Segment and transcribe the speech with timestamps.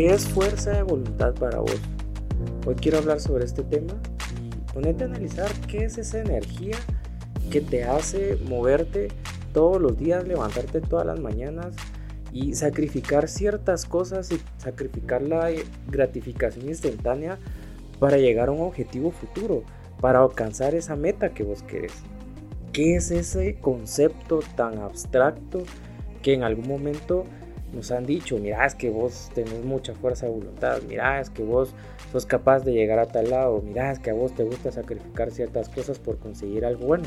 [0.00, 1.78] ¿Qué es fuerza de voluntad para vos?
[2.64, 4.00] Hoy quiero hablar sobre este tema
[4.42, 6.78] y ponerte a analizar qué es esa energía
[7.50, 9.08] que te hace moverte
[9.52, 11.76] todos los días, levantarte todas las mañanas
[12.32, 15.50] y sacrificar ciertas cosas y sacrificar la
[15.90, 17.38] gratificación instantánea
[17.98, 19.64] para llegar a un objetivo futuro,
[20.00, 21.92] para alcanzar esa meta que vos querés.
[22.72, 25.62] ¿Qué es ese concepto tan abstracto
[26.22, 27.26] que en algún momento
[27.72, 31.42] nos han dicho, mira, es que vos tenés mucha fuerza de voluntad, mira, es que
[31.42, 31.74] vos
[32.12, 35.30] sos capaz de llegar a tal lado, mira, es que a vos te gusta sacrificar
[35.30, 37.04] ciertas cosas por conseguir algo bueno.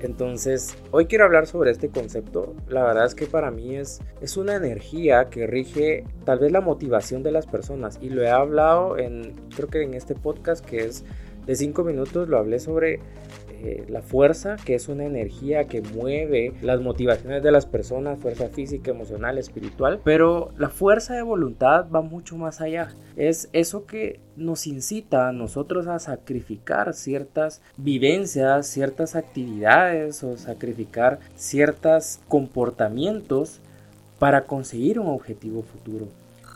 [0.00, 2.54] Entonces, hoy quiero hablar sobre este concepto.
[2.68, 6.60] La verdad es que para mí es, es una energía que rige tal vez la
[6.60, 7.98] motivación de las personas.
[8.00, 11.04] Y lo he hablado en, creo que en este podcast que es
[11.46, 13.00] de 5 minutos, lo hablé sobre
[13.60, 18.48] eh, la fuerza, que es una energía que mueve las motivaciones de las personas, fuerza
[18.48, 22.94] física, emocional, espiritual, pero la fuerza de voluntad va mucho más allá.
[23.16, 31.18] Es eso que nos incita a nosotros a sacrificar ciertas vivencias, ciertas actividades o sacrificar
[31.34, 33.60] ciertos comportamientos
[34.20, 36.06] para conseguir un objetivo futuro.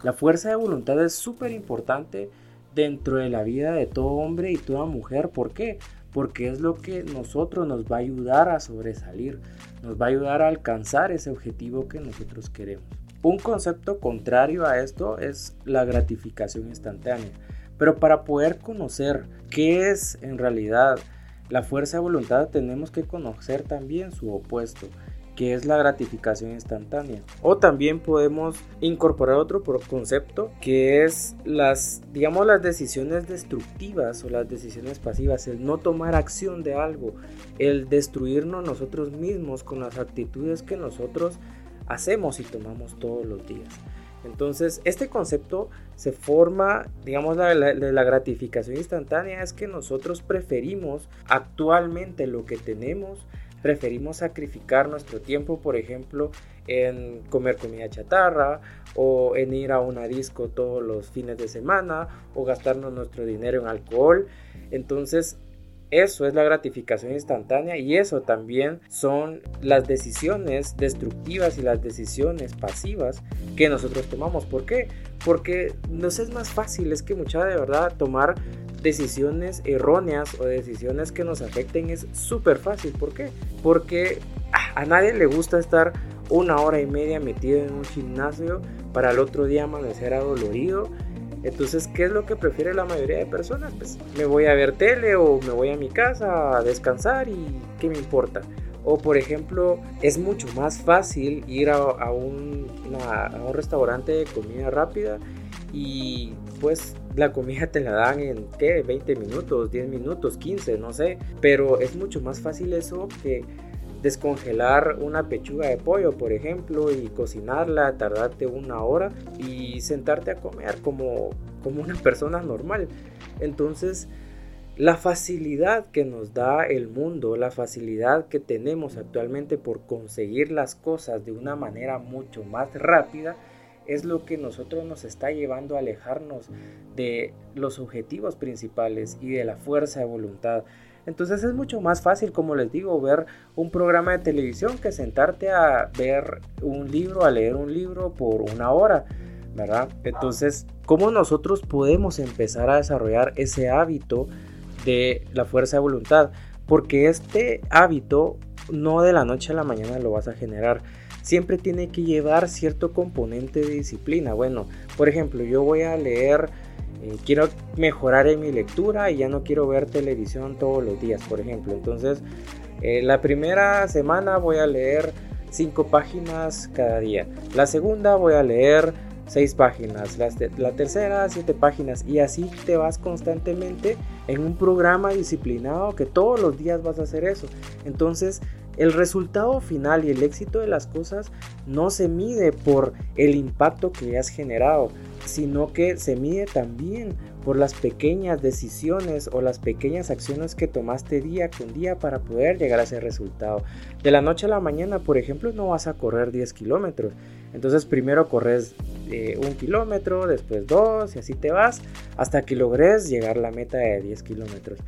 [0.04, 2.30] La fuerza de voluntad es súper importante
[2.74, 5.30] dentro de la vida de todo hombre y toda mujer.
[5.30, 5.78] ¿Por qué?
[6.12, 9.40] Porque es lo que nosotros nos va a ayudar a sobresalir,
[9.82, 12.84] nos va a ayudar a alcanzar ese objetivo que nosotros queremos.
[13.22, 17.30] Un concepto contrario a esto es la gratificación instantánea,
[17.78, 20.98] pero para poder conocer qué es en realidad
[21.48, 24.88] la fuerza de voluntad tenemos que conocer también su opuesto,
[25.36, 27.22] que es la gratificación instantánea.
[27.40, 34.48] O también podemos incorporar otro concepto que es las, digamos, las decisiones destructivas o las
[34.48, 37.14] decisiones pasivas, el no tomar acción de algo,
[37.58, 41.38] el destruirnos nosotros mismos con las actitudes que nosotros
[41.86, 43.68] hacemos y tomamos todos los días.
[44.24, 52.44] Entonces, este concepto se forma, digamos, la, gratificación instantánea, es que nosotros preferimos actualmente lo
[52.44, 53.26] que tenemos
[53.62, 56.30] preferimos sacrificar nuestro tiempo, por ejemplo,
[56.66, 58.60] en comer comida chatarra
[58.94, 63.60] o en ir a una disco todos los fines de semana o gastarnos nuestro dinero
[63.62, 64.28] en alcohol.
[64.70, 65.38] Entonces,
[65.92, 72.54] eso es la gratificación instantánea y eso también son las decisiones destructivas y las decisiones
[72.54, 73.22] pasivas
[73.56, 74.46] que nosotros tomamos.
[74.46, 74.88] ¿Por qué?
[75.22, 78.36] Porque nos es más fácil, es que mucha de verdad tomar
[78.82, 82.92] decisiones erróneas o decisiones que nos afecten es súper fácil.
[82.92, 83.30] ¿Por qué?
[83.62, 84.18] Porque
[84.74, 85.92] a nadie le gusta estar
[86.28, 88.62] una hora y media metido en un gimnasio
[88.92, 90.88] para el otro día amanecer adolorido.
[91.42, 93.72] Entonces, ¿qué es lo que prefiere la mayoría de personas?
[93.76, 97.60] Pues me voy a ver tele o me voy a mi casa a descansar y
[97.80, 98.42] ¿qué me importa?
[98.84, 102.66] O por ejemplo, es mucho más fácil ir a, un,
[103.08, 105.18] a un restaurante de comida rápida
[105.72, 108.82] y pues la comida te la dan en ¿qué?
[108.82, 111.18] 20 minutos, 10 minutos, 15, no sé.
[111.40, 113.44] Pero es mucho más fácil eso que
[114.00, 120.36] descongelar una pechuga de pollo, por ejemplo, y cocinarla, tardarte una hora y sentarte a
[120.36, 121.30] comer como,
[121.64, 122.86] como una persona normal.
[123.40, 124.08] Entonces,
[124.76, 130.76] la facilidad que nos da el mundo, la facilidad que tenemos actualmente por conseguir las
[130.76, 133.36] cosas de una manera mucho más rápida,
[133.86, 136.48] es lo que nosotros nos está llevando a alejarnos
[136.96, 140.64] de los objetivos principales y de la fuerza de voluntad.
[141.06, 143.26] Entonces es mucho más fácil, como les digo, ver
[143.56, 148.42] un programa de televisión que sentarte a ver un libro, a leer un libro por
[148.42, 149.04] una hora,
[149.54, 149.88] ¿verdad?
[150.04, 154.28] Entonces, ¿cómo nosotros podemos empezar a desarrollar ese hábito
[154.84, 156.30] de la fuerza de voluntad?
[156.66, 158.36] Porque este hábito
[158.70, 160.82] no de la noche a la mañana lo vas a generar
[161.22, 164.34] siempre tiene que llevar cierto componente de disciplina.
[164.34, 164.66] Bueno,
[164.96, 166.50] por ejemplo, yo voy a leer,
[167.02, 171.22] eh, quiero mejorar en mi lectura y ya no quiero ver televisión todos los días,
[171.22, 171.72] por ejemplo.
[171.72, 172.22] Entonces,
[172.82, 175.12] eh, la primera semana voy a leer
[175.50, 177.26] cinco páginas cada día.
[177.54, 178.92] La segunda voy a leer
[179.26, 180.18] seis páginas.
[180.18, 182.04] La, la tercera, siete páginas.
[182.06, 183.96] Y así te vas constantemente
[184.26, 187.46] en un programa disciplinado que todos los días vas a hacer eso.
[187.84, 188.40] Entonces,
[188.76, 191.30] el resultado final y el éxito de las cosas
[191.66, 194.90] no se mide por el impacto que has generado,
[195.26, 197.14] sino que se mide también
[197.44, 202.58] por las pequeñas decisiones o las pequeñas acciones que tomaste día con día para poder
[202.58, 203.64] llegar a ese resultado.
[204.02, 207.12] De la noche a la mañana, por ejemplo, no vas a correr 10 kilómetros.
[207.52, 208.74] Entonces primero corres
[209.10, 211.82] eh, un kilómetro, después dos y así te vas
[212.16, 214.78] hasta que logres llegar a la meta de 10 kilómetros.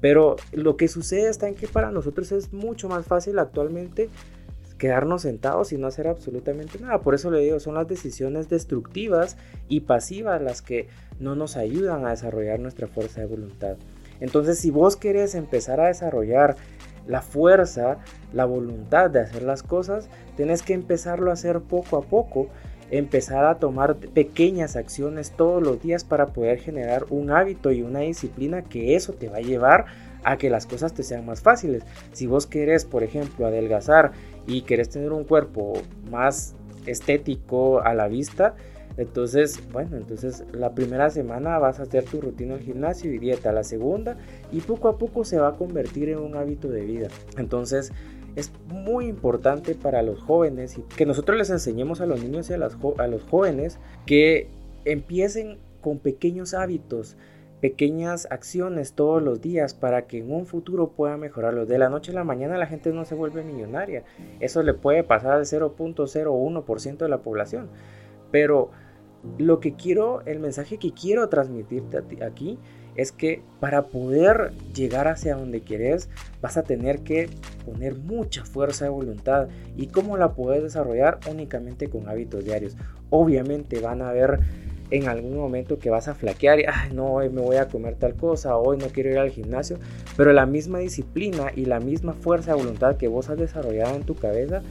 [0.00, 4.10] Pero lo que sucede está en que para nosotros es mucho más fácil actualmente
[4.78, 7.00] quedarnos sentados y no hacer absolutamente nada.
[7.00, 9.36] Por eso le digo, son las decisiones destructivas
[9.68, 10.88] y pasivas las que
[11.18, 13.76] no nos ayudan a desarrollar nuestra fuerza de voluntad.
[14.20, 16.56] Entonces, si vos querés empezar a desarrollar
[17.06, 17.98] la fuerza,
[18.32, 22.48] la voluntad de hacer las cosas, tenés que empezarlo a hacer poco a poco,
[22.90, 28.00] empezar a tomar pequeñas acciones todos los días para poder generar un hábito y una
[28.00, 29.86] disciplina que eso te va a llevar
[30.24, 31.84] a que las cosas te sean más fáciles.
[32.12, 34.12] Si vos querés, por ejemplo, adelgazar
[34.46, 35.74] y querés tener un cuerpo
[36.10, 36.54] más
[36.86, 38.54] estético a la vista,
[38.96, 43.52] entonces, bueno, entonces la primera semana vas a hacer tu rutina al gimnasio y dieta,
[43.52, 44.16] la segunda
[44.50, 47.08] y poco a poco se va a convertir en un hábito de vida.
[47.36, 47.92] Entonces,
[48.36, 52.52] es muy importante para los jóvenes y que nosotros les enseñemos a los niños y
[52.52, 54.48] a, a los jóvenes que
[54.84, 57.16] empiecen con pequeños hábitos,
[57.62, 61.64] pequeñas acciones todos los días para que en un futuro pueda mejorarlo.
[61.64, 64.04] De la noche a la mañana la gente no se vuelve millonaria.
[64.40, 67.70] Eso le puede pasar al 0.01% de la población.
[68.30, 68.70] Pero
[69.38, 72.58] lo que quiero, el mensaje que quiero transmitirte aquí
[72.96, 76.08] es que para poder llegar hacia donde quieres
[76.40, 77.28] vas a tener que
[77.64, 82.76] poner mucha fuerza de voluntad y cómo la puedes desarrollar únicamente con hábitos diarios.
[83.10, 84.40] Obviamente van a haber
[84.90, 86.64] en algún momento que vas a flaquear y
[86.94, 89.78] no, hoy me voy a comer tal cosa, hoy no quiero ir al gimnasio,
[90.16, 94.04] pero la misma disciplina y la misma fuerza de voluntad que vos has desarrollado en
[94.04, 94.62] tu cabeza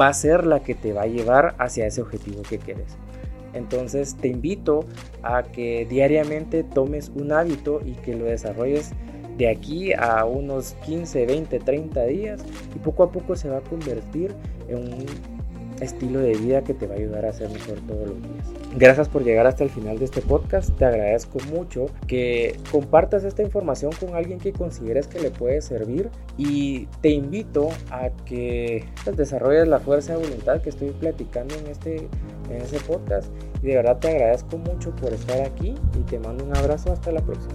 [0.00, 2.96] va a ser la que te va a llevar hacia ese objetivo que quieres.
[3.52, 4.84] Entonces te invito
[5.22, 8.92] a que diariamente tomes un hábito y que lo desarrolles
[9.38, 12.44] de aquí a unos 15, 20, 30 días
[12.74, 14.34] y poco a poco se va a convertir
[14.68, 15.06] en un
[15.80, 18.46] estilo de vida que te va a ayudar a ser mejor todos los días.
[18.76, 20.70] Gracias por llegar hasta el final de este podcast.
[20.76, 26.10] Te agradezco mucho que compartas esta información con alguien que consideres que le puede servir
[26.36, 31.66] y te invito a que pues, desarrolles la fuerza de voluntad que estoy platicando en
[31.68, 32.08] este,
[32.50, 33.30] en este podcast.
[33.62, 37.12] Y de verdad te agradezco mucho por estar aquí y te mando un abrazo hasta
[37.12, 37.54] la próxima.